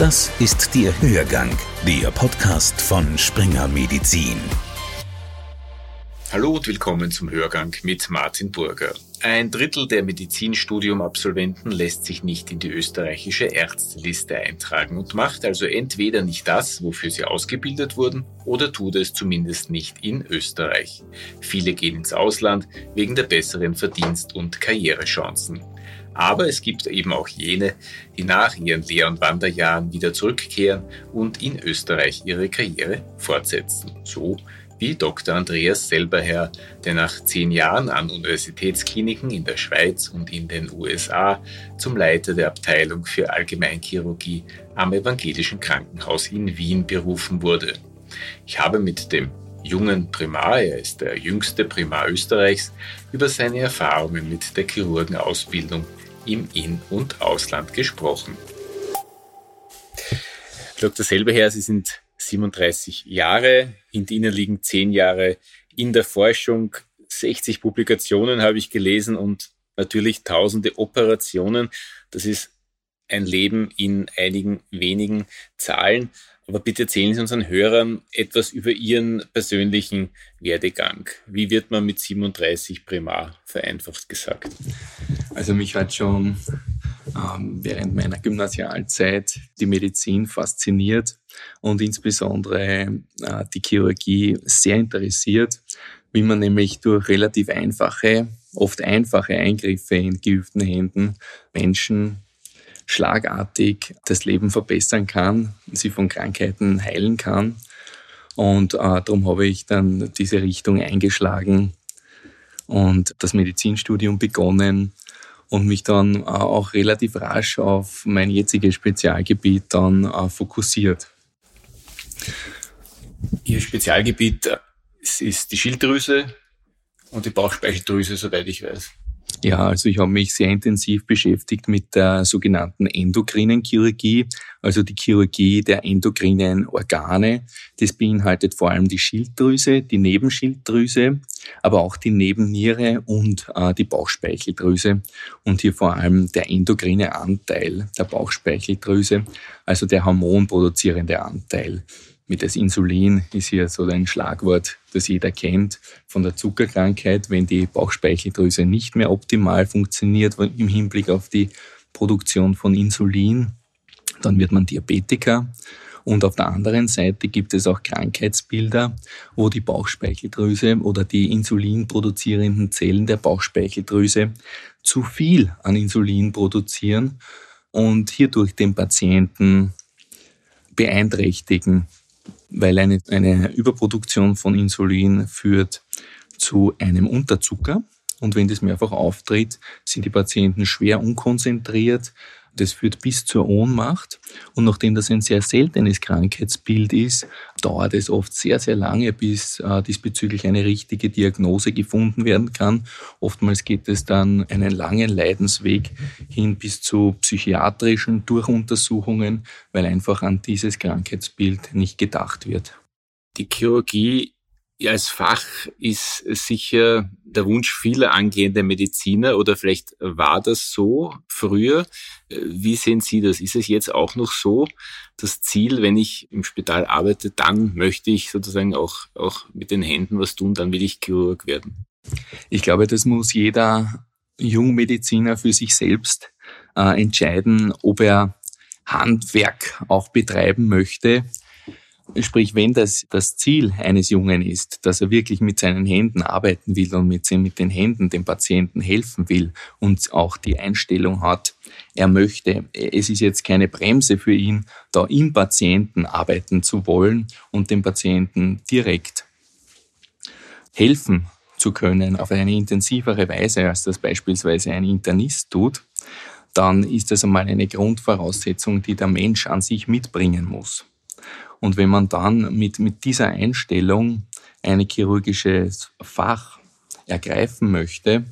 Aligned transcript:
Das 0.00 0.28
ist 0.40 0.74
der 0.74 0.92
Hörgang, 1.00 1.56
der 1.86 2.10
Podcast 2.10 2.80
von 2.80 3.16
Springer 3.16 3.68
Medizin. 3.68 4.40
Hallo 6.32 6.56
und 6.56 6.66
willkommen 6.66 7.12
zum 7.12 7.30
Hörgang 7.30 7.76
mit 7.84 8.10
Martin 8.10 8.50
Burger. 8.50 8.92
Ein 9.22 9.52
Drittel 9.52 9.86
der 9.86 10.02
Medizinstudium-Absolventen 10.02 11.70
lässt 11.70 12.04
sich 12.06 12.24
nicht 12.24 12.50
in 12.50 12.58
die 12.58 12.70
österreichische 12.70 13.44
Ärzteliste 13.44 14.36
eintragen 14.36 14.98
und 14.98 15.14
macht 15.14 15.44
also 15.44 15.64
entweder 15.64 16.22
nicht 16.22 16.48
das, 16.48 16.82
wofür 16.82 17.12
sie 17.12 17.24
ausgebildet 17.24 17.96
wurden, 17.96 18.24
oder 18.44 18.72
tut 18.72 18.96
es 18.96 19.12
zumindest 19.12 19.70
nicht 19.70 19.98
in 20.02 20.26
Österreich. 20.26 21.04
Viele 21.40 21.72
gehen 21.72 21.94
ins 21.94 22.12
Ausland 22.12 22.66
wegen 22.96 23.14
der 23.14 23.22
besseren 23.22 23.76
Verdienst- 23.76 24.34
und 24.34 24.60
Karrierechancen. 24.60 25.62
Aber 26.14 26.48
es 26.48 26.62
gibt 26.62 26.86
eben 26.86 27.12
auch 27.12 27.28
jene, 27.28 27.74
die 28.16 28.24
nach 28.24 28.56
ihren 28.56 28.82
Lehr- 28.82 29.08
und 29.08 29.20
Wanderjahren 29.20 29.92
wieder 29.92 30.12
zurückkehren 30.12 30.84
und 31.12 31.42
in 31.42 31.58
Österreich 31.58 32.22
ihre 32.24 32.48
Karriere 32.48 33.02
fortsetzen. 33.18 33.90
So 34.04 34.36
wie 34.78 34.94
Dr. 34.94 35.34
Andreas 35.34 35.88
Selberherr, 35.88 36.50
der 36.84 36.94
nach 36.94 37.24
zehn 37.24 37.50
Jahren 37.50 37.88
an 37.88 38.10
Universitätskliniken 38.10 39.30
in 39.30 39.44
der 39.44 39.56
Schweiz 39.56 40.08
und 40.08 40.32
in 40.32 40.48
den 40.48 40.70
USA 40.72 41.40
zum 41.78 41.96
Leiter 41.96 42.34
der 42.34 42.48
Abteilung 42.48 43.04
für 43.04 43.32
Allgemeinchirurgie 43.32 44.44
am 44.74 44.92
Evangelischen 44.92 45.60
Krankenhaus 45.60 46.28
in 46.28 46.58
Wien 46.58 46.86
berufen 46.86 47.42
wurde. 47.42 47.74
Ich 48.46 48.58
habe 48.58 48.78
mit 48.78 49.12
dem 49.12 49.30
jungen 49.64 50.10
Primar, 50.10 50.60
er 50.60 50.78
ist 50.78 51.00
der 51.00 51.18
jüngste 51.18 51.64
Primar 51.64 52.08
Österreichs, 52.08 52.72
über 53.12 53.28
seine 53.28 53.58
Erfahrungen 53.60 54.28
mit 54.28 54.56
der 54.56 54.68
Chirurgenausbildung 54.68 55.84
im 56.26 56.48
In- 56.54 56.80
und 56.90 57.20
Ausland 57.20 57.72
gesprochen. 57.72 58.36
Dr. 60.80 61.04
Selberherr, 61.04 61.50
Sie 61.50 61.62
sind 61.62 62.02
37 62.18 63.04
Jahre. 63.06 63.74
Hinter 63.90 64.14
Ihnen 64.14 64.32
liegen 64.32 64.62
10 64.62 64.92
Jahre 64.92 65.38
in 65.74 65.92
der 65.92 66.04
Forschung. 66.04 66.76
60 67.08 67.60
Publikationen 67.60 68.42
habe 68.42 68.58
ich 68.58 68.70
gelesen 68.70 69.16
und 69.16 69.50
natürlich 69.76 70.24
tausende 70.24 70.78
Operationen. 70.78 71.70
Das 72.10 72.26
ist 72.26 72.50
ein 73.08 73.26
Leben 73.26 73.70
in 73.76 74.10
einigen 74.16 74.62
wenigen 74.70 75.26
Zahlen. 75.56 76.10
Aber 76.46 76.60
bitte 76.60 76.82
erzählen 76.82 77.14
Sie 77.14 77.20
unseren 77.20 77.48
Hörern 77.48 78.02
etwas 78.12 78.52
über 78.52 78.70
Ihren 78.70 79.24
persönlichen 79.32 80.10
Werdegang. 80.40 81.08
Wie 81.26 81.48
wird 81.48 81.70
man 81.70 81.86
mit 81.86 81.98
37 81.98 82.84
Primar 82.84 83.38
vereinfacht 83.46 84.08
gesagt? 84.08 84.50
Also 85.34 85.54
mich 85.54 85.74
hat 85.74 85.94
schon 85.94 86.36
ähm, 87.16 87.60
während 87.62 87.94
meiner 87.94 88.18
Gymnasialzeit 88.18 89.38
die 89.58 89.66
Medizin 89.66 90.26
fasziniert 90.26 91.18
und 91.60 91.80
insbesondere 91.80 93.00
äh, 93.22 93.44
die 93.54 93.62
Chirurgie 93.64 94.38
sehr 94.44 94.76
interessiert, 94.76 95.62
wie 96.12 96.22
man 96.22 96.40
nämlich 96.40 96.80
durch 96.80 97.08
relativ 97.08 97.48
einfache, 97.48 98.28
oft 98.54 98.82
einfache 98.82 99.34
Eingriffe 99.34 99.96
in 99.96 100.20
geübten 100.20 100.60
Händen 100.60 101.16
Menschen 101.54 102.23
schlagartig 102.86 103.94
das 104.04 104.24
Leben 104.24 104.50
verbessern 104.50 105.06
kann, 105.06 105.54
sie 105.72 105.90
von 105.90 106.08
Krankheiten 106.08 106.82
heilen 106.82 107.16
kann. 107.16 107.56
Und 108.36 108.74
äh, 108.74 108.78
darum 108.78 109.28
habe 109.28 109.46
ich 109.46 109.66
dann 109.66 110.12
diese 110.14 110.42
Richtung 110.42 110.82
eingeschlagen 110.82 111.72
und 112.66 113.14
das 113.18 113.34
Medizinstudium 113.34 114.18
begonnen 114.18 114.92
und 115.48 115.66
mich 115.66 115.84
dann 115.84 116.16
äh, 116.16 116.26
auch 116.26 116.72
relativ 116.74 117.16
rasch 117.16 117.58
auf 117.58 118.04
mein 118.06 118.30
jetziges 118.30 118.74
Spezialgebiet 118.74 119.64
dann 119.68 120.04
äh, 120.04 120.28
fokussiert. 120.28 121.08
Ihr 123.44 123.60
Spezialgebiet 123.60 124.46
äh, 124.46 124.58
ist 125.20 125.52
die 125.52 125.56
Schilddrüse 125.56 126.34
und 127.10 127.26
die 127.26 127.30
Bauchspeicheldrüse, 127.30 128.16
soweit 128.16 128.48
ich 128.48 128.62
weiß. 128.62 128.90
Ja, 129.42 129.66
also 129.68 129.88
ich 129.88 129.98
habe 129.98 130.10
mich 130.10 130.34
sehr 130.34 130.48
intensiv 130.48 131.06
beschäftigt 131.06 131.68
mit 131.68 131.94
der 131.94 132.24
sogenannten 132.24 132.86
endokrinen 132.86 133.62
Chirurgie, 133.62 134.26
also 134.62 134.82
die 134.82 134.94
Chirurgie 134.98 135.60
der 135.60 135.84
endokrinen 135.84 136.66
Organe. 136.66 137.44
Das 137.78 137.92
beinhaltet 137.92 138.54
vor 138.54 138.70
allem 138.70 138.88
die 138.88 138.98
Schilddrüse, 138.98 139.82
die 139.82 139.98
Nebenschilddrüse, 139.98 141.20
aber 141.62 141.80
auch 141.80 141.96
die 141.96 142.10
Nebenniere 142.10 143.02
und 143.04 143.46
äh, 143.54 143.74
die 143.74 143.84
Bauchspeicheldrüse 143.84 145.02
und 145.42 145.60
hier 145.60 145.74
vor 145.74 145.96
allem 145.96 146.30
der 146.32 146.50
endokrine 146.50 147.14
Anteil 147.14 147.88
der 147.98 148.04
Bauchspeicheldrüse, 148.04 149.24
also 149.66 149.86
der 149.86 150.04
hormonproduzierende 150.04 151.20
Anteil 151.22 151.82
mit 152.26 152.42
das 152.42 152.56
Insulin 152.56 153.24
ist 153.32 153.48
hier 153.48 153.68
so 153.68 153.84
ein 153.84 154.06
Schlagwort, 154.06 154.78
das 154.92 155.08
jeder 155.08 155.30
kennt 155.30 155.80
von 156.06 156.22
der 156.22 156.36
Zuckerkrankheit. 156.36 157.28
Wenn 157.28 157.46
die 157.46 157.66
Bauchspeicheldrüse 157.66 158.64
nicht 158.64 158.96
mehr 158.96 159.10
optimal 159.10 159.66
funktioniert 159.66 160.36
im 160.38 160.68
Hinblick 160.68 161.10
auf 161.10 161.28
die 161.28 161.50
Produktion 161.92 162.54
von 162.54 162.74
Insulin, 162.74 163.52
dann 164.22 164.38
wird 164.38 164.52
man 164.52 164.64
Diabetiker. 164.64 165.46
Und 166.04 166.24
auf 166.24 166.36
der 166.36 166.48
anderen 166.48 166.86
Seite 166.86 167.28
gibt 167.28 167.54
es 167.54 167.66
auch 167.66 167.82
Krankheitsbilder, 167.82 168.94
wo 169.36 169.48
die 169.48 169.60
Bauchspeicheldrüse 169.60 170.76
oder 170.80 171.04
die 171.04 171.32
insulinproduzierenden 171.32 172.70
Zellen 172.72 173.06
der 173.06 173.16
Bauchspeicheldrüse 173.16 174.32
zu 174.82 175.02
viel 175.02 175.54
an 175.62 175.76
Insulin 175.76 176.32
produzieren 176.32 177.18
und 177.70 178.10
hierdurch 178.10 178.54
den 178.54 178.74
Patienten 178.74 179.72
beeinträchtigen 180.76 181.86
weil 182.54 182.78
eine, 182.78 182.98
eine 183.08 183.52
Überproduktion 183.52 184.36
von 184.36 184.54
Insulin 184.54 185.26
führt 185.28 185.84
zu 186.38 186.74
einem 186.78 187.06
Unterzucker. 187.06 187.82
Und 188.20 188.36
wenn 188.36 188.48
das 188.48 188.62
mehrfach 188.62 188.92
auftritt, 188.92 189.58
sind 189.84 190.04
die 190.04 190.10
Patienten 190.10 190.66
schwer 190.66 191.00
unkonzentriert, 191.00 192.12
das 192.56 192.72
führt 192.72 193.00
bis 193.00 193.24
zur 193.24 193.48
Ohnmacht. 193.48 194.20
Und 194.54 194.64
nachdem 194.64 194.94
das 194.94 195.10
ein 195.10 195.20
sehr 195.20 195.42
seltenes 195.42 196.00
Krankheitsbild 196.00 196.92
ist, 196.92 197.26
dauert 197.60 197.94
es 197.94 198.10
oft 198.10 198.32
sehr, 198.34 198.58
sehr 198.58 198.76
lange, 198.76 199.12
bis 199.12 199.60
äh, 199.60 199.82
diesbezüglich 199.82 200.46
eine 200.46 200.64
richtige 200.64 201.10
Diagnose 201.10 201.72
gefunden 201.72 202.24
werden 202.24 202.52
kann. 202.52 202.84
Oftmals 203.20 203.64
geht 203.64 203.88
es 203.88 204.04
dann 204.04 204.44
einen 204.50 204.70
langen 204.70 205.10
Leidensweg 205.10 205.90
hin 206.28 206.56
bis 206.56 206.80
zu 206.82 207.16
psychiatrischen 207.20 208.26
Durchuntersuchungen, 208.26 209.44
weil 209.72 209.86
einfach 209.86 210.22
an 210.22 210.42
dieses 210.42 210.78
Krankheitsbild 210.78 211.74
nicht 211.74 211.98
gedacht 211.98 212.46
wird. 212.46 212.78
Die 213.36 213.48
Chirurgie 213.52 214.33
als 214.88 215.08
Fach 215.08 215.44
ist 215.78 216.24
sicher 216.26 217.10
der 217.24 217.44
Wunsch 217.46 217.72
vieler 217.74 218.12
angehender 218.12 218.62
Mediziner 218.62 219.36
oder 219.36 219.56
vielleicht 219.56 219.96
war 220.00 220.40
das 220.40 220.70
so 220.70 221.14
früher. 221.28 221.86
Wie 222.28 222.76
sehen 222.76 223.00
Sie 223.00 223.20
das? 223.20 223.40
Ist 223.40 223.56
es 223.56 223.68
jetzt 223.68 223.94
auch 223.94 224.16
noch 224.16 224.32
so 224.32 224.66
das 225.16 225.40
Ziel, 225.40 225.82
wenn 225.82 225.96
ich 225.96 226.30
im 226.32 226.44
Spital 226.44 226.86
arbeite, 226.86 227.30
dann 227.30 227.74
möchte 227.74 228.10
ich 228.10 228.30
sozusagen 228.30 228.74
auch, 228.74 229.06
auch 229.14 229.46
mit 229.52 229.70
den 229.70 229.82
Händen 229.82 230.18
was 230.18 230.34
tun, 230.34 230.54
dann 230.54 230.72
will 230.72 230.82
ich 230.82 231.00
Chirurg 231.02 231.46
werden? 231.46 231.86
Ich 232.50 232.62
glaube, 232.62 232.86
das 232.86 233.04
muss 233.04 233.32
jeder 233.32 234.06
Jungmediziner 234.38 235.36
für 235.36 235.52
sich 235.52 235.74
selbst 235.74 236.32
äh, 236.76 237.00
entscheiden, 237.00 237.72
ob 237.82 238.00
er 238.00 238.34
Handwerk 238.84 239.82
auch 239.88 240.08
betreiben 240.08 240.66
möchte 240.66 241.24
Sprich, 242.20 242.54
wenn 242.54 242.74
das 242.74 243.06
das 243.08 243.36
Ziel 243.36 243.72
eines 243.78 244.10
Jungen 244.10 244.42
ist, 244.42 244.84
dass 244.84 245.00
er 245.00 245.10
wirklich 245.10 245.40
mit 245.40 245.58
seinen 245.58 245.86
Händen 245.86 246.22
arbeiten 246.22 246.76
will 246.76 246.94
und 246.94 247.08
mit, 247.08 247.30
mit 247.30 247.58
den 247.58 247.70
Händen 247.70 248.10
dem 248.10 248.24
Patienten 248.24 248.80
helfen 248.82 249.28
will 249.30 249.52
und 249.78 250.12
auch 250.12 250.36
die 250.36 250.58
Einstellung 250.58 251.22
hat, 251.22 251.54
er 251.94 252.08
möchte, 252.08 252.64
es 252.72 253.08
ist 253.08 253.20
jetzt 253.20 253.42
keine 253.42 253.68
Bremse 253.68 254.18
für 254.18 254.34
ihn, 254.34 254.66
da 254.92 255.06
im 255.06 255.32
Patienten 255.32 256.04
arbeiten 256.04 256.62
zu 256.62 256.86
wollen 256.86 257.26
und 257.50 257.70
dem 257.70 257.82
Patienten 257.82 258.60
direkt 258.70 259.24
helfen 260.74 261.26
zu 261.56 261.72
können 261.72 262.16
auf 262.16 262.30
eine 262.30 262.52
intensivere 262.52 263.28
Weise, 263.28 263.68
als 263.68 263.84
das 263.84 263.98
beispielsweise 263.98 264.72
ein 264.72 264.84
Internist 264.84 265.50
tut, 265.50 265.82
dann 266.52 266.84
ist 266.84 267.10
das 267.10 267.24
einmal 267.24 267.48
eine 267.48 267.66
Grundvoraussetzung, 267.66 268.82
die 268.82 268.94
der 268.94 269.08
Mensch 269.08 269.46
an 269.46 269.62
sich 269.62 269.88
mitbringen 269.88 270.44
muss. 270.44 270.84
Und 271.64 271.78
wenn 271.78 271.88
man 271.88 272.10
dann 272.10 272.54
mit, 272.54 272.78
mit 272.78 273.06
dieser 273.06 273.28
Einstellung 273.28 274.24
ein 274.62 274.86
chirurgisches 274.86 275.92
Fach 276.02 276.58
ergreifen 277.06 277.70
möchte, 277.70 278.24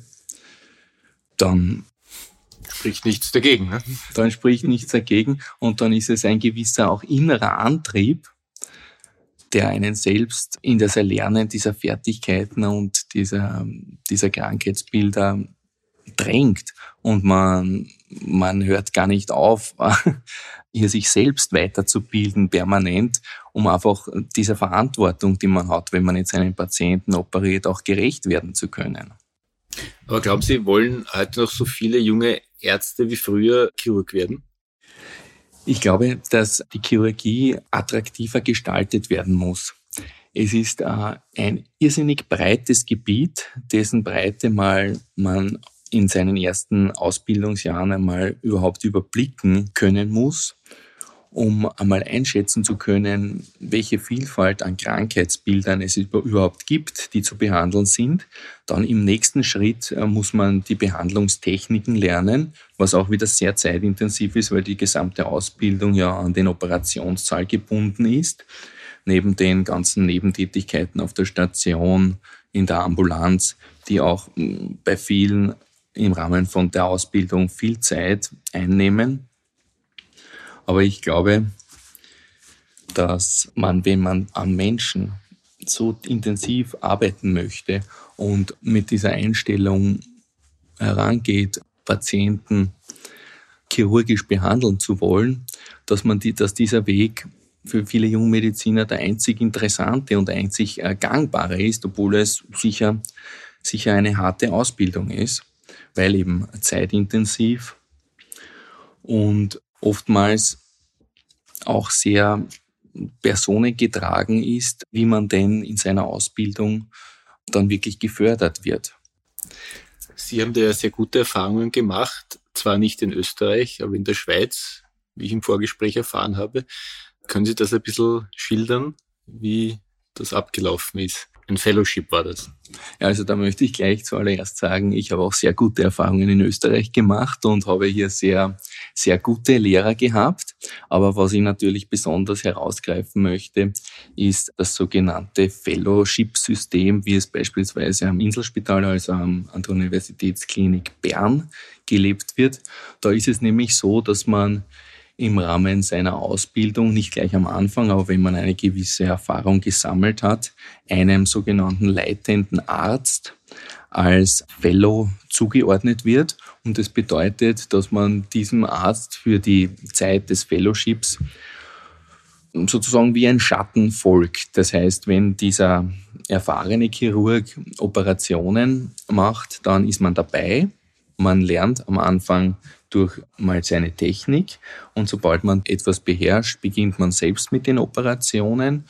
dann 1.37 1.83
spricht 2.69 3.05
nichts 3.05 3.31
dagegen. 3.31 3.69
Ne? 3.69 3.79
Dann 4.13 4.29
spricht 4.29 4.65
nichts 4.65 4.91
dagegen 4.91 5.41
und 5.57 5.81
dann 5.81 5.93
ist 5.93 6.11
es 6.11 6.25
ein 6.25 6.37
gewisser 6.37 6.91
auch 6.91 7.01
innerer 7.01 7.57
Antrieb, 7.57 8.29
der 9.51 9.69
einen 9.69 9.95
selbst 9.95 10.59
in 10.61 10.77
das 10.77 10.95
Erlernen 10.95 11.49
dieser 11.49 11.73
Fertigkeiten 11.73 12.63
und 12.65 13.15
dieser, 13.15 13.65
dieser 14.11 14.29
Krankheitsbilder 14.29 15.43
drängt 16.23 16.73
und 17.01 17.23
man, 17.23 17.89
man 18.09 18.63
hört 18.63 18.93
gar 18.93 19.07
nicht 19.07 19.31
auf, 19.31 19.75
hier 20.73 20.89
sich 20.89 21.09
selbst 21.09 21.53
weiterzubilden 21.53 22.49
permanent, 22.49 23.21
um 23.51 23.67
einfach 23.67 24.07
dieser 24.35 24.55
Verantwortung, 24.55 25.37
die 25.37 25.47
man 25.47 25.69
hat, 25.69 25.93
wenn 25.93 26.03
man 26.03 26.15
jetzt 26.15 26.33
einen 26.33 26.55
Patienten 26.55 27.13
operiert, 27.13 27.67
auch 27.67 27.83
gerecht 27.83 28.25
werden 28.25 28.55
zu 28.55 28.67
können. 28.67 29.13
Aber 30.07 30.21
glauben 30.21 30.41
Sie, 30.41 30.65
wollen 30.65 31.05
heute 31.13 31.41
noch 31.41 31.49
so 31.49 31.65
viele 31.65 31.97
junge 31.97 32.41
Ärzte 32.59 33.09
wie 33.09 33.15
früher 33.15 33.71
Chirurg 33.79 34.13
werden? 34.13 34.43
Ich 35.65 35.79
glaube, 35.79 36.19
dass 36.29 36.63
die 36.73 36.81
Chirurgie 36.83 37.57
attraktiver 37.71 38.41
gestaltet 38.41 39.09
werden 39.09 39.33
muss. 39.33 39.73
Es 40.33 40.53
ist 40.53 40.81
äh, 40.81 41.15
ein 41.37 41.65
irrsinnig 41.79 42.27
breites 42.27 42.85
Gebiet, 42.85 43.51
dessen 43.55 44.03
Breite 44.03 44.49
mal 44.49 44.99
man 45.15 45.59
in 45.93 46.07
seinen 46.07 46.37
ersten 46.37 46.91
Ausbildungsjahren 46.91 47.91
einmal 47.91 48.35
überhaupt 48.41 48.83
überblicken 48.83 49.71
können 49.73 50.09
muss, 50.09 50.55
um 51.31 51.67
einmal 51.77 52.03
einschätzen 52.03 52.63
zu 52.63 52.77
können, 52.77 53.47
welche 53.59 53.97
Vielfalt 53.97 54.61
an 54.61 54.77
Krankheitsbildern 54.77 55.81
es 55.81 55.97
überhaupt 55.97 56.67
gibt, 56.67 57.13
die 57.13 57.21
zu 57.23 57.37
behandeln 57.37 57.85
sind. 57.85 58.27
Dann 58.65 58.83
im 58.83 59.03
nächsten 59.03 59.43
Schritt 59.43 59.91
äh, 59.91 60.05
muss 60.05 60.33
man 60.33 60.63
die 60.63 60.75
Behandlungstechniken 60.75 61.95
lernen, 61.95 62.53
was 62.77 62.93
auch 62.93 63.09
wieder 63.09 63.25
sehr 63.25 63.55
zeitintensiv 63.55 64.35
ist, 64.35 64.51
weil 64.51 64.63
die 64.63 64.77
gesamte 64.77 65.25
Ausbildung 65.25 65.95
ja 65.95 66.15
an 66.15 66.33
den 66.33 66.47
Operationssaal 66.47 67.45
gebunden 67.45 68.05
ist. 68.05 68.45
Neben 69.05 69.35
den 69.35 69.63
ganzen 69.63 70.05
Nebentätigkeiten 70.05 71.01
auf 71.01 71.13
der 71.13 71.25
Station, 71.25 72.17
in 72.53 72.67
der 72.67 72.81
Ambulanz, 72.81 73.57
die 73.89 73.99
auch 73.99 74.29
mm, 74.35 74.75
bei 74.85 74.95
vielen 74.95 75.55
im 75.93 76.13
Rahmen 76.13 76.45
von 76.45 76.71
der 76.71 76.85
Ausbildung 76.85 77.49
viel 77.49 77.79
Zeit 77.79 78.31
einnehmen. 78.51 79.27
Aber 80.65 80.81
ich 80.81 81.01
glaube, 81.01 81.45
dass 82.93 83.51
man, 83.55 83.85
wenn 83.85 83.99
man 83.99 84.27
am 84.33 84.55
Menschen 84.55 85.13
so 85.65 85.97
intensiv 86.05 86.75
arbeiten 86.81 87.33
möchte 87.33 87.81
und 88.17 88.55
mit 88.61 88.91
dieser 88.91 89.11
Einstellung 89.11 89.99
herangeht, 90.79 91.61
Patienten 91.85 92.71
chirurgisch 93.71 94.27
behandeln 94.27 94.79
zu 94.79 94.99
wollen, 95.01 95.45
dass 95.85 96.03
man 96.03 96.19
die, 96.19 96.33
dass 96.33 96.53
dieser 96.53 96.85
Weg 96.85 97.27
für 97.65 97.85
viele 97.85 98.07
Jungmediziner 98.07 98.85
der 98.85 98.99
einzig 98.99 99.41
interessante 99.41 100.17
und 100.17 100.29
einzig 100.29 100.81
gangbare 100.99 101.61
ist, 101.61 101.85
obwohl 101.85 102.15
es 102.15 102.43
sicher, 102.53 103.01
sicher 103.61 103.93
eine 103.93 104.17
harte 104.17 104.51
Ausbildung 104.51 105.09
ist 105.09 105.43
weil 105.95 106.15
eben 106.15 106.47
zeitintensiv 106.61 107.77
und 109.01 109.61
oftmals 109.81 110.59
auch 111.65 111.89
sehr 111.89 112.45
personengetragen 113.21 114.43
ist, 114.43 114.83
wie 114.91 115.05
man 115.05 115.27
denn 115.27 115.63
in 115.63 115.77
seiner 115.77 116.05
Ausbildung 116.05 116.91
dann 117.47 117.69
wirklich 117.69 117.99
gefördert 117.99 118.63
wird. 118.65 118.95
Sie 120.15 120.41
haben 120.41 120.53
da 120.53 120.71
sehr 120.73 120.91
gute 120.91 121.19
Erfahrungen 121.19 121.71
gemacht, 121.71 122.39
zwar 122.53 122.77
nicht 122.77 123.01
in 123.01 123.11
Österreich, 123.11 123.81
aber 123.81 123.95
in 123.95 124.03
der 124.03 124.13
Schweiz, 124.13 124.83
wie 125.15 125.25
ich 125.25 125.31
im 125.31 125.41
Vorgespräch 125.41 125.97
erfahren 125.97 126.37
habe. 126.37 126.65
Können 127.27 127.45
Sie 127.45 127.55
das 127.55 127.73
ein 127.73 127.81
bisschen 127.81 128.27
schildern, 128.35 128.95
wie 129.25 129.79
das 130.13 130.33
abgelaufen 130.33 130.99
ist? 130.99 131.29
Ein 131.47 131.57
Fellowship 131.57 132.11
war 132.11 132.23
das. 132.23 132.49
Ja, 132.99 133.07
also 133.07 133.23
da 133.23 133.35
möchte 133.35 133.65
ich 133.65 133.73
gleich 133.73 134.05
zuallererst 134.05 134.57
sagen, 134.57 134.93
ich 134.93 135.11
habe 135.11 135.21
auch 135.21 135.33
sehr 135.33 135.53
gute 135.53 135.83
Erfahrungen 135.83 136.29
in 136.29 136.41
Österreich 136.41 136.91
gemacht 136.91 137.45
und 137.45 137.67
habe 137.67 137.85
hier 137.87 138.09
sehr, 138.09 138.57
sehr 138.93 139.17
gute 139.17 139.57
Lehrer 139.57 139.93
gehabt. 139.93 140.55
Aber 140.89 141.15
was 141.15 141.33
ich 141.33 141.41
natürlich 141.41 141.89
besonders 141.89 142.43
herausgreifen 142.43 143.21
möchte, 143.21 143.73
ist 144.15 144.53
das 144.57 144.73
sogenannte 144.75 145.49
Fellowship-System, 145.49 147.05
wie 147.05 147.15
es 147.15 147.27
beispielsweise 147.27 148.07
am 148.07 148.19
Inselspital, 148.19 148.85
also 148.85 149.11
an 149.11 149.49
der 149.53 149.69
Universitätsklinik 149.69 151.01
Bern 151.01 151.49
gelebt 151.85 152.37
wird. 152.37 152.61
Da 153.01 153.11
ist 153.11 153.27
es 153.27 153.41
nämlich 153.41 153.75
so, 153.75 154.01
dass 154.01 154.27
man 154.27 154.63
im 155.15 155.37
Rahmen 155.37 155.83
seiner 155.83 156.15
Ausbildung, 156.15 156.93
nicht 156.93 157.11
gleich 157.11 157.35
am 157.35 157.45
Anfang, 157.45 157.91
aber 157.91 158.07
wenn 158.07 158.21
man 158.21 158.35
eine 158.35 158.55
gewisse 158.55 159.03
Erfahrung 159.05 159.61
gesammelt 159.61 160.23
hat, 160.23 160.53
einem 160.89 161.25
sogenannten 161.25 161.85
leitenden 161.85 162.67
Arzt 162.67 163.35
als 163.89 164.45
Fellow 164.59 165.09
zugeordnet 165.29 166.03
wird. 166.03 166.37
Und 166.65 166.77
das 166.77 166.89
bedeutet, 166.89 167.73
dass 167.73 167.91
man 167.91 168.27
diesem 168.33 168.65
Arzt 168.65 169.15
für 169.15 169.39
die 169.39 169.69
Zeit 169.93 170.29
des 170.29 170.43
Fellowships 170.43 171.19
sozusagen 172.53 173.15
wie 173.15 173.27
ein 173.27 173.39
Schatten 173.39 173.91
folgt. 173.91 174.57
Das 174.57 174.73
heißt, 174.73 175.07
wenn 175.07 175.37
dieser 175.37 175.89
erfahrene 176.27 176.89
Chirurg 176.91 177.45
Operationen 177.79 178.91
macht, 179.09 179.65
dann 179.65 179.87
ist 179.87 180.01
man 180.01 180.13
dabei. 180.13 180.69
Man 181.17 181.41
lernt 181.41 181.87
am 181.87 181.97
Anfang 181.97 182.57
durch 182.89 183.19
mal 183.37 183.63
seine 183.63 183.91
Technik. 183.91 184.59
Und 184.93 185.09
sobald 185.09 185.43
man 185.43 185.61
etwas 185.65 185.99
beherrscht, 185.99 186.61
beginnt 186.61 186.99
man 186.99 187.11
selbst 187.11 187.51
mit 187.51 187.67
den 187.67 187.79
Operationen, 187.79 188.85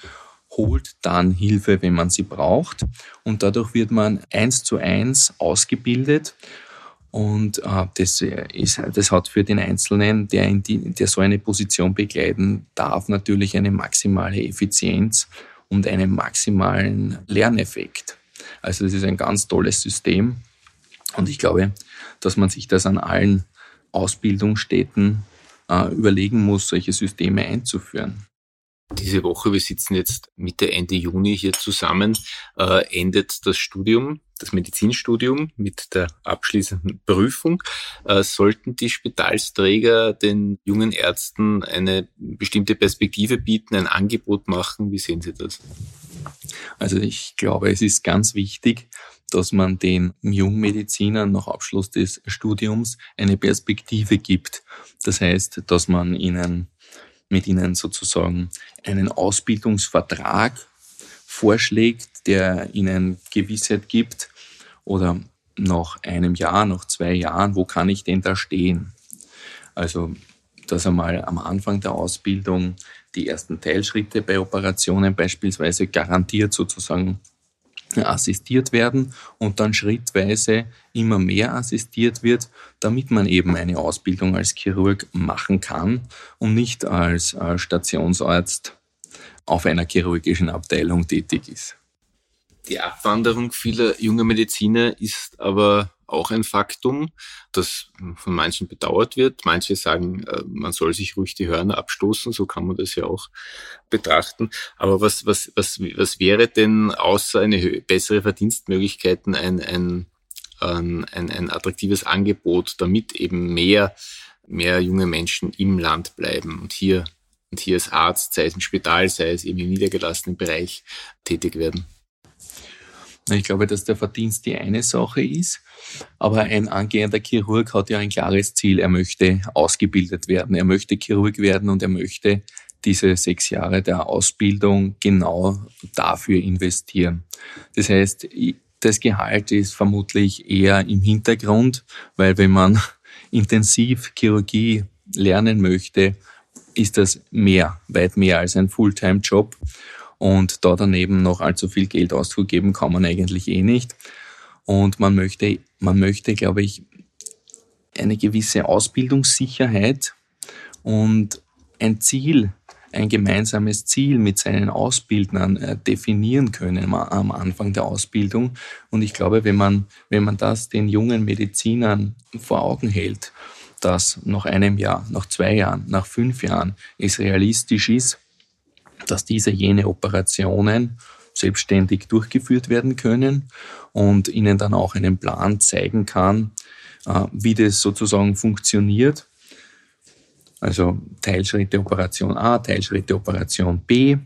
holt 0.52 0.96
dann 1.02 1.32
Hilfe, 1.32 1.82
wenn 1.82 1.94
man 1.94 2.10
sie 2.10 2.24
braucht. 2.24 2.86
Und 3.24 3.44
dadurch 3.44 3.74
wird 3.74 3.92
man 3.92 4.20
eins 4.32 4.64
zu 4.64 4.78
eins 4.78 5.34
ausgebildet. 5.40 6.36
Und 7.12 7.60
äh, 7.60 7.86
das, 7.96 8.22
ist, 8.22 8.82
das 8.94 9.12
hat 9.12 9.28
für 9.28 9.44
den 9.44 9.60
Einzelnen, 9.60 10.28
der, 10.28 10.48
in 10.48 10.64
die, 10.64 10.80
der 10.80 11.08
so 11.08 11.22
eine 11.22 11.38
Position 11.38 11.94
begleiten 11.94 12.66
darf, 12.76 13.08
natürlich 13.08 13.56
eine 13.56 13.72
maximale 13.72 14.44
Effizienz 14.44 15.28
und 15.70 15.88
einen 15.88 16.14
maximalen 16.14 17.20
Lerneffekt. 17.28 18.18
Also 18.62 18.86
das 18.86 18.94
ist 18.94 19.04
ein 19.04 19.18
ganz 19.18 19.48
tolles 19.48 19.82
System. 19.82 20.38
Und 21.16 21.30
ich 21.30 21.38
glaube, 21.38 21.72
dass 22.26 22.38
man 22.38 22.50
sich 22.50 22.68
das 22.68 22.86
an 22.86 22.98
allen 22.98 23.46
Ausbildungsstätten 23.92 25.24
äh, 25.70 25.94
überlegen 25.94 26.44
muss, 26.44 26.68
solche 26.68 26.94
Systeme 26.94 27.46
einzuführen. 27.46 28.26
Diese 28.92 29.24
Woche, 29.24 29.52
wir 29.52 29.60
sitzen 29.60 29.96
jetzt 29.96 30.32
Mitte, 30.36 30.72
Ende 30.72 30.96
Juni 30.96 31.36
hier 31.38 31.54
zusammen, 31.54 32.18
äh, 32.58 32.86
endet 33.00 33.46
das 33.46 33.58
Studium, 33.58 34.22
das 34.38 34.54
Medizinstudium 34.54 35.52
mit 35.56 35.96
der 35.96 36.08
abschließenden 36.24 37.02
Prüfung. 37.06 37.64
Äh, 38.06 38.24
sollten 38.24 38.76
die 38.76 38.90
Spitalsträger 38.90 40.14
den 40.14 40.60
jungen 40.64 40.92
Ärzten 40.92 41.64
eine 41.64 42.08
bestimmte 42.18 42.76
Perspektive 42.76 43.38
bieten, 43.38 43.76
ein 43.76 43.88
Angebot 43.88 44.48
machen? 44.48 44.92
Wie 44.92 45.00
sehen 45.00 45.22
Sie 45.22 45.34
das? 45.34 45.60
Also 46.78 46.98
ich 46.98 47.36
glaube, 47.36 47.72
es 47.72 47.82
ist 47.82 48.04
ganz 48.04 48.36
wichtig, 48.36 48.90
dass 49.34 49.52
man 49.52 49.80
den 49.80 50.14
Jungmedizinern 50.22 51.32
nach 51.32 51.48
Abschluss 51.48 51.90
des 51.90 52.22
Studiums 52.26 52.98
eine 53.18 53.38
Perspektive 53.38 54.18
gibt. 54.18 54.64
Das 55.04 55.22
heißt, 55.22 55.64
dass 55.68 55.88
man 55.88 56.16
ihnen 56.16 56.68
mit 57.30 57.48
ihnen 57.48 57.74
sozusagen 57.74 58.50
einen 58.86 59.10
Ausbildungsvertrag 59.10 60.54
vorschlägt, 61.26 62.28
der 62.28 62.70
ihnen 62.74 63.18
Gewissheit 63.32 63.90
gibt 63.90 64.30
oder 64.86 65.20
nach 65.58 65.98
einem 66.04 66.36
Jahr, 66.36 66.66
nach 66.66 66.86
zwei 66.86 67.14
Jahren, 67.14 67.56
wo 67.56 67.66
kann 67.66 67.90
ich 67.90 68.04
denn 68.04 68.22
da 68.22 68.36
stehen? 68.36 68.94
Also, 69.76 70.14
dass 70.68 70.86
einmal 70.86 71.24
am 71.26 71.40
Anfang 71.40 71.82
der 71.82 71.94
Ausbildung 71.94 72.76
die 73.16 73.28
ersten 73.28 73.60
Teilschritte 73.60 74.22
bei 74.22 74.40
Operationen 74.40 75.16
beispielsweise 75.16 75.88
garantiert 75.88 76.54
sozusagen 76.54 77.20
assistiert 78.02 78.72
werden 78.72 79.14
und 79.38 79.60
dann 79.60 79.74
schrittweise 79.74 80.66
immer 80.94 81.20
mehr 81.20 81.54
assistiert 81.54 82.24
wird, 82.24 82.50
damit 82.80 83.12
man 83.12 83.28
eben 83.28 83.56
eine 83.56 83.78
Ausbildung 83.78 84.36
als 84.36 84.56
Chirurg 84.56 85.08
machen 85.12 85.62
kann 85.62 86.02
und 86.40 86.54
nicht 86.56 86.86
als 86.86 87.34
äh, 87.34 87.58
Stationsarzt 87.58 88.78
auf 89.46 89.66
einer 89.66 89.86
chirurgischen 89.86 90.50
Abteilung 90.50 91.08
tätig 91.08 91.50
ist. 91.50 91.78
Die 92.70 92.80
Abwanderung 92.80 93.52
vieler 93.52 94.00
junger 94.02 94.24
Mediziner 94.24 95.00
ist 95.02 95.40
aber 95.40 95.94
auch 96.08 96.32
ein 96.32 96.44
Faktum, 96.44 97.10
das 97.52 97.88
von 98.16 98.34
manchen 98.34 98.68
bedauert 98.68 99.18
wird. 99.18 99.46
Manche 99.46 99.76
sagen, 99.76 100.24
äh, 100.24 100.44
man 100.46 100.72
soll 100.72 100.94
sich 100.94 101.18
ruhig 101.18 101.36
die 101.36 101.48
Hörner 101.48 101.78
abstoßen, 101.78 102.32
so 102.32 102.46
kann 102.46 102.66
man 102.66 102.78
das 102.78 102.96
ja 102.96 103.06
auch 103.06 103.30
betrachten. 103.90 104.50
Aber 104.78 105.02
was, 105.02 105.26
was, 105.26 105.52
was, 105.56 105.80
was 105.80 106.20
wäre 106.20 106.48
denn 106.48 106.92
außer 106.92 107.42
eine 107.42 107.82
bessere 107.82 108.22
Verdienstmöglichkeiten 108.22 109.36
ein, 109.36 109.60
ein, 109.60 110.06
ein, 110.60 111.06
ein, 111.12 111.50
attraktives 111.50 112.06
Angebot, 112.06 112.76
damit 112.78 113.14
eben 113.14 113.54
mehr, 113.54 113.96
mehr 114.48 114.80
junge 114.80 115.08
Menschen 115.08 115.52
im 115.52 115.80
Land 115.80 116.16
bleiben 116.16 116.62
und 116.62 116.72
hier, 116.72 117.04
und 117.52 117.60
hier 117.60 117.76
als 117.76 117.92
Arzt, 117.92 118.34
sei 118.34 118.46
es 118.46 118.54
im 118.54 118.62
Spital, 118.62 119.10
sei 119.10 119.32
es 119.32 119.44
eben 119.44 119.60
im 119.60 119.70
niedergelassenen 119.70 120.38
Bereich 120.38 120.84
tätig 121.26 121.56
werden? 121.56 121.86
Ich 123.32 123.44
glaube, 123.46 123.68
dass 123.68 123.86
der 123.86 123.96
Verdienst 123.96 124.46
die 124.46 124.58
eine 124.58 124.84
Sache 124.84 125.24
ist, 125.24 125.62
aber 126.20 126.42
ein 126.42 126.68
angehender 126.68 127.20
Chirurg 127.20 127.74
hat 127.74 127.90
ja 127.90 128.00
ein 128.00 128.10
klares 128.10 128.54
Ziel. 128.54 128.80
Er 128.80 128.90
möchte 128.90 129.42
ausgebildet 129.54 130.28
werden, 130.28 130.56
er 130.56 130.66
möchte 130.66 130.98
Chirurg 131.02 131.38
werden 131.38 131.70
und 131.70 131.82
er 131.82 131.90
möchte 131.90 132.42
diese 132.84 133.16
sechs 133.16 133.50
Jahre 133.50 133.82
der 133.82 134.08
Ausbildung 134.08 134.96
genau 135.00 135.58
dafür 135.96 136.42
investieren. 136.42 137.24
Das 137.76 137.90
heißt, 137.90 138.28
das 138.82 139.00
Gehalt 139.00 139.52
ist 139.52 139.74
vermutlich 139.74 140.50
eher 140.50 140.82
im 140.82 141.02
Hintergrund, 141.02 141.86
weil 142.18 142.38
wenn 142.38 142.52
man 142.52 142.82
intensiv 143.32 144.12
Chirurgie 144.18 144.84
lernen 145.16 145.62
möchte, 145.62 146.16
ist 146.76 146.98
das 146.98 147.22
mehr, 147.32 147.80
weit 147.88 148.18
mehr 148.18 148.40
als 148.40 148.58
ein 148.58 148.70
Fulltime-Job. 148.70 149.56
Und 150.24 150.64
da 150.64 150.78
daneben 150.78 151.22
noch 151.22 151.42
allzu 151.42 151.68
viel 151.68 151.88
Geld 151.88 152.14
auszugeben, 152.14 152.72
kann 152.72 152.94
man 152.94 153.04
eigentlich 153.04 153.50
eh 153.50 153.62
nicht. 153.62 153.94
Und 154.64 154.98
man 154.98 155.16
möchte, 155.16 155.60
man 155.80 156.00
möchte, 156.00 156.34
glaube 156.34 156.62
ich, 156.62 156.84
eine 158.00 158.16
gewisse 158.16 158.64
Ausbildungssicherheit 158.64 160.14
und 160.82 161.42
ein 161.78 162.00
Ziel, 162.00 162.54
ein 162.94 163.10
gemeinsames 163.10 163.84
Ziel 163.84 164.18
mit 164.18 164.40
seinen 164.40 164.70
Ausbildnern 164.70 165.58
äh, 165.58 165.76
definieren 165.76 166.54
können 166.54 166.94
am 166.94 167.34
Anfang 167.34 167.74
der 167.74 167.84
Ausbildung. 167.84 168.54
Und 168.92 169.02
ich 169.02 169.12
glaube, 169.12 169.44
wenn 169.44 169.58
man, 169.58 169.88
wenn 170.08 170.24
man 170.24 170.38
das 170.38 170.70
den 170.70 170.88
jungen 170.88 171.26
Medizinern 171.26 172.16
vor 172.40 172.62
Augen 172.62 172.88
hält, 172.88 173.34
dass 173.82 174.22
nach 174.24 174.46
einem 174.46 174.78
Jahr, 174.78 175.06
nach 175.10 175.26
zwei 175.26 175.54
Jahren, 175.54 175.84
nach 175.88 176.06
fünf 176.06 176.44
Jahren 176.44 176.76
es 176.98 177.20
realistisch 177.20 177.90
ist, 177.90 178.20
dass 179.08 179.26
diese 179.26 179.52
jene 179.52 179.88
Operationen 179.88 180.98
selbstständig 181.34 182.08
durchgeführt 182.08 182.70
werden 182.70 182.96
können 182.96 183.50
und 183.92 184.28
ihnen 184.28 184.58
dann 184.58 184.74
auch 184.74 184.96
einen 184.96 185.18
Plan 185.18 185.60
zeigen 185.60 186.06
kann, 186.06 186.52
äh, 187.06 187.26
wie 187.32 187.54
das 187.54 187.82
sozusagen 187.82 188.36
funktioniert. 188.36 189.28
Also 190.60 190.98
Teilschritte 191.22 191.80
Operation 191.80 192.38
A, 192.38 192.60
Teilschritte 192.60 193.16
Operation 193.16 193.80
B, 193.80 194.18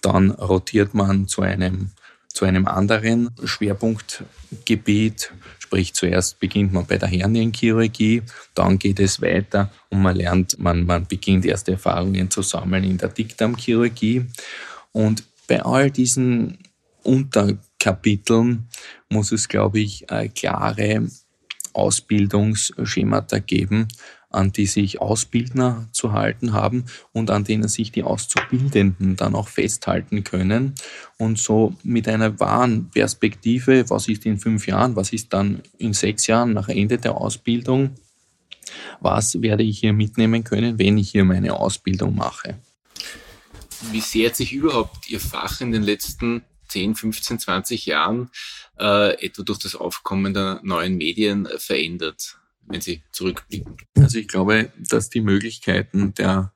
dann 0.00 0.30
rotiert 0.32 0.94
man 0.94 1.28
zu 1.28 1.42
einem 1.42 1.90
zu 2.34 2.44
einem 2.44 2.66
anderen 2.66 3.30
Schwerpunktgebiet. 3.44 5.32
Sprich, 5.74 5.92
zuerst 5.92 6.38
beginnt 6.38 6.72
man 6.72 6.86
bei 6.86 6.98
der 6.98 7.08
Hernienchirurgie, 7.08 8.22
dann 8.54 8.78
geht 8.78 9.00
es 9.00 9.20
weiter 9.20 9.72
und 9.90 10.02
man 10.02 10.14
lernt, 10.14 10.56
man, 10.56 10.86
man 10.86 11.04
beginnt 11.04 11.44
erste 11.44 11.72
Erfahrungen 11.72 12.30
zu 12.30 12.42
sammeln 12.42 12.84
in 12.84 12.96
der 12.96 13.08
Dickdarmchirurgie. 13.08 14.24
Und 14.92 15.24
bei 15.48 15.64
all 15.64 15.90
diesen 15.90 16.58
Unterkapiteln 17.02 18.68
muss 19.08 19.32
es, 19.32 19.48
glaube 19.48 19.80
ich, 19.80 20.06
klare 20.36 21.08
Ausbildungsschemata 21.72 23.40
geben, 23.40 23.88
an 24.34 24.52
die 24.52 24.66
sich 24.66 25.00
Ausbildner 25.00 25.88
zu 25.92 26.12
halten 26.12 26.52
haben 26.52 26.84
und 27.12 27.30
an 27.30 27.44
denen 27.44 27.68
sich 27.68 27.92
die 27.92 28.02
Auszubildenden 28.02 29.16
dann 29.16 29.34
auch 29.34 29.48
festhalten 29.48 30.24
können 30.24 30.74
und 31.18 31.38
so 31.38 31.74
mit 31.82 32.08
einer 32.08 32.38
wahren 32.40 32.90
Perspektive, 32.90 33.88
was 33.88 34.08
ist 34.08 34.26
in 34.26 34.38
fünf 34.38 34.66
Jahren, 34.66 34.96
was 34.96 35.12
ist 35.12 35.32
dann 35.32 35.62
in 35.78 35.92
sechs 35.92 36.26
Jahren 36.26 36.52
nach 36.52 36.68
Ende 36.68 36.98
der 36.98 37.16
Ausbildung, 37.16 37.94
was 39.00 39.40
werde 39.40 39.62
ich 39.62 39.78
hier 39.78 39.92
mitnehmen 39.92 40.44
können, 40.44 40.78
wenn 40.78 40.98
ich 40.98 41.10
hier 41.10 41.24
meine 41.24 41.54
Ausbildung 41.54 42.14
mache. 42.14 42.58
Wie 43.92 44.00
sehr 44.00 44.28
hat 44.28 44.36
sich 44.36 44.52
überhaupt 44.52 45.08
Ihr 45.10 45.20
Fach 45.20 45.60
in 45.60 45.72
den 45.72 45.82
letzten 45.82 46.42
10, 46.68 46.94
15, 46.94 47.38
20 47.38 47.86
Jahren 47.86 48.30
äh, 48.78 49.24
etwa 49.24 49.42
durch 49.42 49.58
das 49.58 49.74
Aufkommen 49.74 50.32
der 50.32 50.60
neuen 50.62 50.96
Medien 50.96 51.48
verändert? 51.58 52.38
Wenn 52.66 52.80
Sie 52.80 53.02
zurückblicken? 53.12 53.76
Also 53.96 54.18
ich 54.18 54.28
glaube, 54.28 54.72
dass 54.78 55.10
die 55.10 55.20
Möglichkeiten 55.20 56.14
der 56.14 56.52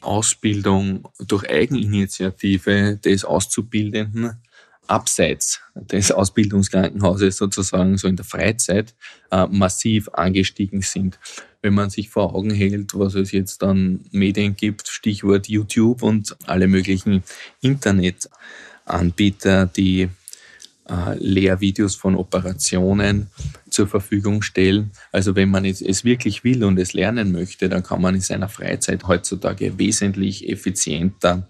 Ausbildung 0.00 1.08
durch 1.18 1.48
Eigeninitiative 1.48 2.96
des 2.96 3.24
Auszubildenden 3.24 4.42
abseits 4.86 5.60
des 5.74 6.12
Ausbildungskrankenhauses 6.12 7.36
sozusagen 7.36 7.96
so 7.96 8.08
in 8.08 8.16
der 8.16 8.24
Freizeit 8.24 8.94
äh, 9.30 9.46
massiv 9.46 10.08
angestiegen 10.12 10.82
sind. 10.82 11.20
Wenn 11.62 11.74
man 11.74 11.90
sich 11.90 12.10
vor 12.10 12.34
Augen 12.34 12.50
hält, 12.50 12.94
was 12.94 13.14
es 13.14 13.30
jetzt 13.32 13.62
an 13.62 14.00
Medien 14.10 14.56
gibt, 14.56 14.88
Stichwort 14.88 15.48
YouTube 15.48 16.02
und 16.02 16.36
alle 16.46 16.66
möglichen 16.66 17.22
Internetanbieter, 17.60 19.66
die 19.66 20.08
äh, 20.88 21.14
Lehrvideos 21.16 21.94
von 21.94 22.16
Operationen 22.16 23.30
zur 23.72 23.88
Verfügung 23.88 24.42
stellen. 24.42 24.92
Also 25.10 25.34
wenn 25.36 25.50
man 25.50 25.64
es 25.64 26.04
wirklich 26.04 26.44
will 26.44 26.64
und 26.64 26.78
es 26.78 26.92
lernen 26.92 27.32
möchte, 27.32 27.68
dann 27.68 27.82
kann 27.82 28.00
man 28.00 28.14
in 28.14 28.20
seiner 28.20 28.48
Freizeit 28.48 29.06
heutzutage 29.06 29.78
wesentlich 29.78 30.48
effizienter 30.48 31.46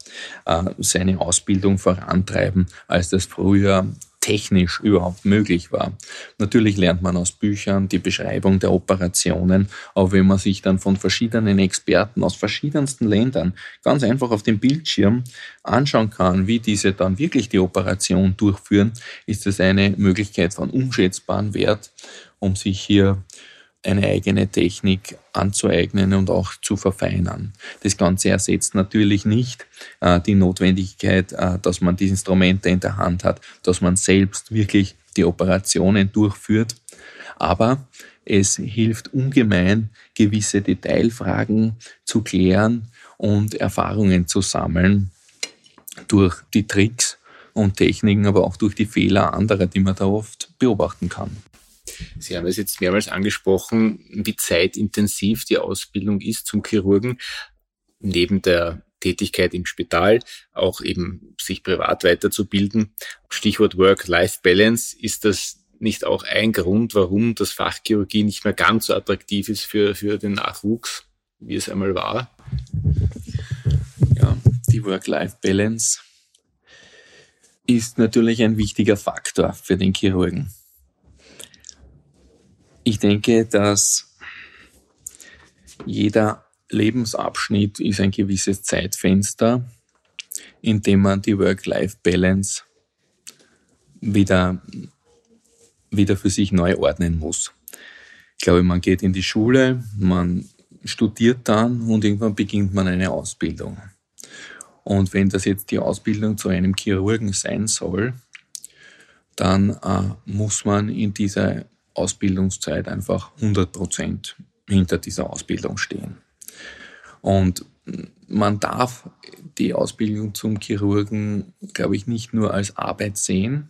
äh, 0.47 0.65
seine 0.79 1.21
Ausbildung 1.21 1.79
vorantreiben, 1.79 2.67
als 2.87 3.11
das 3.11 3.27
früher 3.27 3.87
technisch 4.23 4.81
überhaupt 4.81 5.27
möglich 5.27 5.73
war. 5.73 5.93
Natürlich 6.39 6.79
lernt 6.79 7.03
man 7.03 7.17
aus 7.17 7.33
Büchern 7.33 7.89
die 7.89 7.99
Beschreibung 7.99 8.59
der 8.59 8.73
Operationen, 8.73 9.69
aber 9.95 10.13
wenn 10.13 10.27
man 10.27 10.39
sich 10.39 10.63
dann 10.63 10.79
von 10.79 10.97
verschiedenen 10.97 11.59
Experten 11.59 12.25
aus 12.25 12.37
verschiedensten 12.37 13.07
Ländern 13.07 13.53
ganz 13.83 14.03
einfach 14.05 14.31
auf 14.31 14.43
dem 14.43 14.59
Bildschirm 14.59 15.25
anschauen 15.65 16.09
kann, 16.09 16.47
wie 16.47 16.61
diese 16.61 16.93
dann 16.93 17.19
wirklich 17.19 17.51
die 17.51 17.59
Operation 17.59 18.35
durchführen, 18.37 18.93
ist 19.27 19.45
das 19.45 19.61
eine 19.61 19.91
Möglichkeit 19.91 20.55
von 20.55 20.71
unschätzbarem 20.71 21.53
Wert, 21.53 21.91
um 22.39 22.57
sich 22.57 22.81
hier 22.81 23.23
eine 23.85 24.07
eigene 24.07 24.49
Technik 24.49 25.19
anzueignen 25.33 26.15
und 26.15 26.31
auch 26.31 26.53
zu 26.61 26.77
verfeinern. 26.77 27.53
Das 27.83 27.97
Ganze 27.97 28.31
ersetzt 28.31 28.75
natürlich 28.75 29.25
nicht 29.25 29.67
äh, 30.01 30.21
die 30.21 30.35
Notwendigkeit, 30.35 31.33
äh, 31.33 31.59
dass 31.61 31.81
man 31.81 31.97
die 31.97 32.09
Instrumente 32.09 32.69
in 32.69 32.81
der 32.81 32.97
Hand 32.97 33.25
hat, 33.25 33.41
dass 33.63 33.81
man 33.81 33.97
selbst 33.97 34.53
wirklich 34.53 34.95
die 35.17 35.25
Operationen 35.25 36.13
durchführt. 36.13 36.77
Aber 37.37 37.87
es 38.25 38.57
hilft 38.57 39.13
ungemein, 39.13 39.91
gewisse 40.15 40.63
Detailfragen 40.63 41.77
zu 42.05 42.23
klären 42.23 42.89
und 43.17 43.55
Erfahrungen 43.55 44.29
zu 44.29 44.43
sammeln 44.43 45.11
durch 46.09 46.37
die 46.55 46.67
Tricks 46.67 47.19
und 47.53 47.77
Techniken, 47.77 48.27
aber 48.27 48.45
auch 48.45 48.57
durch 48.57 48.75
die 48.75 48.87
Fehler 48.87 49.35
anderer, 49.35 49.67
die 49.67 49.81
man 49.81 49.97
da 49.97 50.07
oft 50.07 50.51
beobachten 50.59 51.09
kann. 51.09 51.37
Sie 52.19 52.37
haben 52.37 52.47
es 52.47 52.57
jetzt 52.57 52.81
mehrmals 52.81 53.09
angesprochen, 53.09 54.05
wie 54.11 54.37
zeitintensiv 54.37 55.45
die 55.45 55.59
Ausbildung 55.59 56.21
ist 56.21 56.47
zum 56.47 56.63
Chirurgen. 56.65 57.19
Neben 57.99 58.43
der 58.43 58.83
Tätigkeit 59.01 59.53
im 59.53 59.67
Spital, 59.67 60.21
auch 60.53 60.81
eben 60.81 61.35
sich 61.41 61.63
privat 61.63 62.05
weiterzubilden. 62.05 62.95
Stichwort 63.29 63.77
Work-Life-Balance. 63.77 64.97
Ist 64.99 65.25
das 65.25 65.65
nicht 65.81 66.05
auch 66.05 66.23
ein 66.23 66.53
Grund, 66.53 66.95
warum 66.95 67.35
das 67.35 67.51
Fach 67.51 67.79
Chirurgie 67.85 68.23
nicht 68.23 68.45
mehr 68.45 68.55
ganz 68.55 68.87
so 68.87 68.95
attraktiv 68.95 69.49
ist 69.49 69.65
für, 69.65 69.95
für 69.95 70.19
den 70.19 70.33
Nachwuchs, 70.33 71.05
wie 71.41 71.57
es 71.57 71.69
einmal 71.69 71.95
war? 71.95 72.35
Ja, 74.15 74.37
die 74.69 74.85
Work-Life-Balance 74.85 76.01
ist 77.67 77.99
natürlich 77.99 78.43
ein 78.43 78.57
wichtiger 78.57 78.97
Faktor 78.97 79.53
für 79.53 79.77
den 79.77 79.93
Chirurgen. 79.93 80.53
Ich 82.85 82.99
denke, 82.99 83.45
dass 83.45 84.17
jeder 85.87 86.45
Lebensabschnitt 86.69 87.79
ist 87.81 88.01
ein 88.01 88.11
gewisses 88.11 88.63
Zeitfenster, 88.63 89.65
in 90.61 90.83
dem 90.83 91.01
man 91.01 91.23
die 91.23 91.39
Work-Life-Balance 91.39 92.63
wieder, 94.01 94.61
wieder 95.91 96.17
für 96.17 96.31
sich 96.31 96.51
neu 96.51 96.77
ordnen 96.77 97.19
muss. 97.19 97.53
Ich 98.39 98.45
glaube, 98.45 98.63
man 98.63 98.81
geht 98.81 99.03
in 99.03 99.13
die 99.13 99.23
Schule, 99.23 99.85
man 99.97 100.49
studiert 100.85 101.49
dann 101.49 101.83
und 101.83 102.05
irgendwann 102.05 102.35
beginnt 102.35 102.75
man 102.75 102.89
eine 102.89 103.11
Ausbildung. 103.11 103.77
Und 104.83 105.13
wenn 105.13 105.29
das 105.29 105.45
jetzt 105.45 105.71
die 105.71 105.79
Ausbildung 105.79 106.37
zu 106.37 106.49
einem 106.49 106.75
Chirurgen 106.75 107.33
sein 107.33 107.69
soll, 107.69 108.15
dann 109.37 109.71
äh, 109.71 110.15
muss 110.27 110.65
man 110.65 110.89
in 110.89 111.15
dieser 111.15 111.65
Ausbildungszeit 111.95 112.89
einfach 112.89 113.33
100 113.37 113.73
Prozent 113.73 114.37
hinter 114.69 114.99
dieser 114.99 115.31
Ausbildung 115.31 115.77
stehen. 115.77 116.19
Und 117.21 117.65
man 118.27 118.61
darf 118.61 119.09
die 119.59 119.75
Ausbildung 119.75 120.35
zum 120.35 120.59
Chirurgen, 120.61 121.53
glaube 121.73 121.97
ich, 121.97 122.07
nicht 122.07 122.33
nur 122.33 122.55
als 122.55 122.77
Arbeit 122.77 123.17
sehen, 123.17 123.69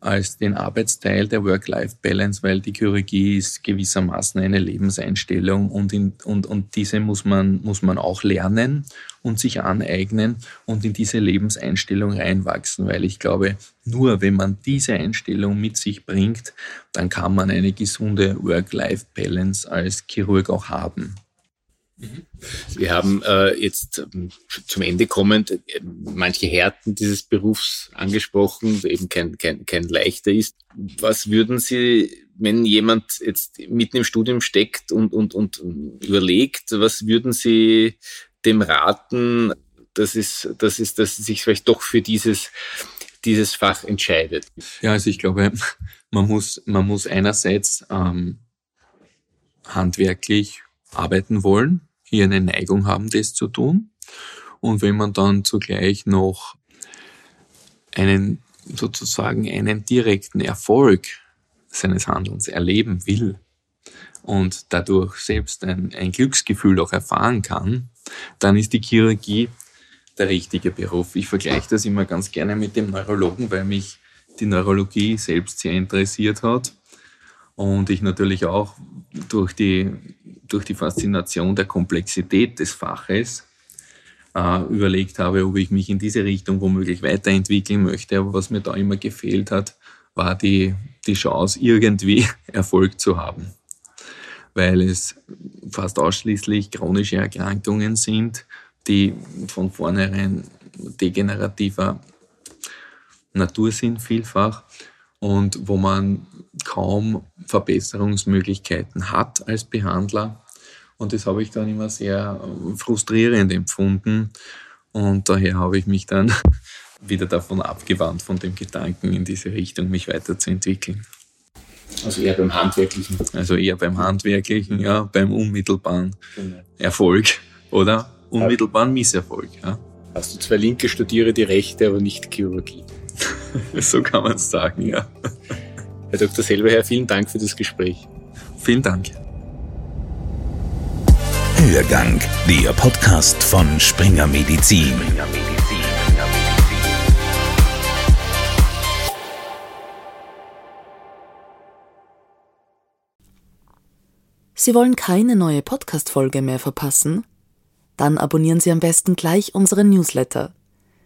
als 0.00 0.36
den 0.36 0.54
Arbeitsteil 0.54 1.26
der 1.26 1.44
Work-Life-Balance, 1.44 2.42
weil 2.42 2.60
die 2.60 2.72
Chirurgie 2.72 3.38
ist 3.38 3.64
gewissermaßen 3.64 4.40
eine 4.40 4.58
Lebenseinstellung 4.58 5.70
und, 5.70 5.92
in, 5.92 6.12
und, 6.24 6.46
und 6.46 6.76
diese 6.76 7.00
muss 7.00 7.24
man, 7.24 7.60
muss 7.62 7.82
man 7.82 7.98
auch 7.98 8.22
lernen 8.22 8.84
und 9.22 9.40
sich 9.40 9.62
aneignen 9.62 10.36
und 10.64 10.84
in 10.84 10.92
diese 10.92 11.18
Lebenseinstellung 11.18 12.12
reinwachsen, 12.12 12.86
weil 12.86 13.04
ich 13.04 13.18
glaube, 13.18 13.56
nur 13.84 14.20
wenn 14.20 14.34
man 14.34 14.58
diese 14.64 14.94
Einstellung 14.94 15.60
mit 15.60 15.76
sich 15.76 16.06
bringt, 16.06 16.52
dann 16.92 17.08
kann 17.08 17.34
man 17.34 17.50
eine 17.50 17.72
gesunde 17.72 18.36
Work-Life-Balance 18.42 19.70
als 19.70 20.04
Chirurg 20.08 20.50
auch 20.50 20.68
haben. 20.68 21.14
Wir 22.74 22.92
haben 22.92 23.22
äh, 23.22 23.54
jetzt 23.54 23.98
ähm, 23.98 24.30
zum 24.66 24.82
Ende 24.82 25.06
kommend 25.06 25.50
äh, 25.50 25.60
manche 25.82 26.46
Härten 26.46 26.94
dieses 26.94 27.22
Berufs 27.22 27.90
angesprochen, 27.94 28.82
eben 28.84 29.08
kein, 29.08 29.38
kein, 29.38 29.64
kein 29.64 29.84
leichter 29.84 30.30
ist. 30.30 30.56
Was 31.00 31.30
würden 31.30 31.58
Sie, 31.58 32.26
wenn 32.36 32.66
jemand 32.66 33.18
jetzt 33.24 33.58
mitten 33.70 33.96
im 33.96 34.04
Studium 34.04 34.42
steckt 34.42 34.92
und, 34.92 35.14
und, 35.14 35.34
und 35.34 35.58
überlegt, 36.04 36.72
was 36.72 37.06
würden 37.06 37.32
Sie 37.32 37.98
dem 38.44 38.60
raten, 38.60 39.54
dass 39.94 40.14
es, 40.14 40.48
dass 40.58 40.78
es, 40.78 40.94
dass 40.94 41.18
es 41.18 41.24
sich 41.24 41.42
vielleicht 41.42 41.66
doch 41.68 41.80
für 41.80 42.02
dieses 42.02 42.50
dieses 43.24 43.54
Fach 43.54 43.82
entscheidet? 43.84 44.46
Ja, 44.82 44.92
also 44.92 45.10
ich 45.10 45.18
glaube, 45.18 45.52
man 46.10 46.28
muss, 46.28 46.62
man 46.64 46.86
muss 46.86 47.06
einerseits 47.06 47.84
ähm, 47.90 48.38
handwerklich 49.64 50.62
arbeiten 50.92 51.42
wollen, 51.42 51.85
hier 52.08 52.24
eine 52.24 52.40
Neigung 52.40 52.86
haben, 52.86 53.10
das 53.10 53.34
zu 53.34 53.48
tun. 53.48 53.90
Und 54.60 54.82
wenn 54.82 54.96
man 54.96 55.12
dann 55.12 55.44
zugleich 55.44 56.06
noch 56.06 56.56
einen 57.94 58.42
sozusagen 58.74 59.48
einen 59.50 59.84
direkten 59.84 60.40
Erfolg 60.40 61.06
seines 61.68 62.08
Handelns 62.08 62.48
erleben 62.48 63.06
will 63.06 63.38
und 64.22 64.72
dadurch 64.72 65.16
selbst 65.16 65.64
ein, 65.64 65.94
ein 65.94 66.12
Glücksgefühl 66.12 66.80
auch 66.80 66.92
erfahren 66.92 67.42
kann, 67.42 67.90
dann 68.38 68.56
ist 68.56 68.72
die 68.72 68.80
Chirurgie 68.80 69.48
der 70.18 70.28
richtige 70.28 70.70
Beruf. 70.70 71.14
Ich 71.14 71.28
vergleiche 71.28 71.68
das 71.70 71.84
immer 71.84 72.04
ganz 72.04 72.30
gerne 72.32 72.56
mit 72.56 72.76
dem 72.76 72.90
Neurologen, 72.90 73.50
weil 73.50 73.64
mich 73.64 73.98
die 74.40 74.46
Neurologie 74.46 75.16
selbst 75.16 75.60
sehr 75.60 75.72
interessiert 75.72 76.42
hat 76.42 76.72
und 77.54 77.90
ich 77.90 78.02
natürlich 78.02 78.44
auch 78.44 78.74
durch 79.28 79.52
die, 79.52 79.92
durch 80.48 80.64
die 80.64 80.74
Faszination 80.74 81.56
der 81.56 81.64
Komplexität 81.64 82.58
des 82.58 82.72
Faches 82.72 83.46
äh, 84.34 84.62
überlegt 84.64 85.18
habe, 85.18 85.46
ob 85.46 85.56
ich 85.56 85.70
mich 85.70 85.88
in 85.88 85.98
diese 85.98 86.24
Richtung 86.24 86.60
womöglich 86.60 87.02
weiterentwickeln 87.02 87.82
möchte. 87.82 88.18
Aber 88.18 88.34
was 88.34 88.50
mir 88.50 88.60
da 88.60 88.74
immer 88.74 88.96
gefehlt 88.96 89.50
hat, 89.50 89.76
war 90.14 90.34
die, 90.34 90.74
die 91.06 91.14
Chance, 91.14 91.58
irgendwie 91.60 92.26
Erfolg 92.52 93.00
zu 93.00 93.16
haben. 93.16 93.52
Weil 94.54 94.82
es 94.82 95.16
fast 95.70 95.98
ausschließlich 95.98 96.70
chronische 96.70 97.16
Erkrankungen 97.16 97.96
sind, 97.96 98.46
die 98.86 99.14
von 99.48 99.70
vornherein 99.70 100.44
degenerativer 100.76 102.00
Natur 103.32 103.72
sind 103.72 104.00
vielfach 104.00 104.64
und 105.18 105.68
wo 105.68 105.76
man 105.76 106.26
kaum 106.64 107.24
Verbesserungsmöglichkeiten 107.46 109.12
hat 109.12 109.46
als 109.48 109.64
Behandler. 109.64 110.42
Und 110.98 111.12
das 111.12 111.26
habe 111.26 111.42
ich 111.42 111.50
dann 111.50 111.68
immer 111.68 111.88
sehr 111.90 112.40
äh, 112.42 112.76
frustrierend 112.76 113.52
empfunden. 113.52 114.30
Und 114.92 115.28
daher 115.28 115.56
habe 115.56 115.78
ich 115.78 115.86
mich 115.86 116.06
dann 116.06 116.32
wieder 117.00 117.26
davon 117.26 117.60
abgewandt, 117.60 118.22
von 118.22 118.38
dem 118.38 118.54
Gedanken 118.54 119.12
in 119.12 119.24
diese 119.24 119.52
Richtung 119.52 119.90
mich 119.90 120.08
weiterzuentwickeln. 120.08 121.04
Also 122.04 122.22
eher 122.22 122.34
beim 122.34 122.52
Handwerklichen. 122.52 123.16
Also 123.32 123.56
eher 123.56 123.76
beim 123.76 123.98
Handwerklichen, 123.98 124.80
ja, 124.80 125.02
beim 125.02 125.32
unmittelbaren 125.32 126.14
genau. 126.34 126.56
Erfolg 126.78 127.26
oder 127.70 128.10
unmittelbaren 128.30 128.92
Misserfolg. 128.92 129.48
Ja. 129.62 129.78
Hast 130.14 130.34
du 130.34 130.38
zwei 130.40 130.56
Linke, 130.56 130.88
studiere 130.88 131.32
die 131.32 131.42
Rechte, 131.42 131.88
aber 131.88 132.00
nicht 132.00 132.32
Chirurgie. 132.32 132.84
so 133.80 134.02
kann 134.02 134.22
man 134.22 134.34
es 134.34 134.50
sagen, 134.50 134.82
ja. 134.82 135.06
Herr 136.10 136.18
Dr. 136.18 136.44
Selberherr, 136.44 136.84
vielen 136.84 137.06
Dank 137.06 137.30
für 137.30 137.38
das 137.38 137.56
Gespräch. 137.56 138.08
Vielen 138.58 138.82
Dank. 138.82 139.10
Hörgang, 141.56 142.20
der 142.48 142.72
Podcast 142.72 143.42
von 143.42 143.80
Springer 143.80 144.26
Medizin. 144.26 144.88
Springer 144.88 145.26
Medizin. 145.26 145.46
Sie 154.58 154.74
wollen 154.74 154.96
keine 154.96 155.36
neue 155.36 155.62
Podcast-Folge 155.62 156.42
mehr 156.42 156.58
verpassen? 156.58 157.24
Dann 157.96 158.18
abonnieren 158.18 158.58
Sie 158.58 158.72
am 158.72 158.80
besten 158.80 159.14
gleich 159.14 159.54
unseren 159.54 159.90
Newsletter. 159.90 160.55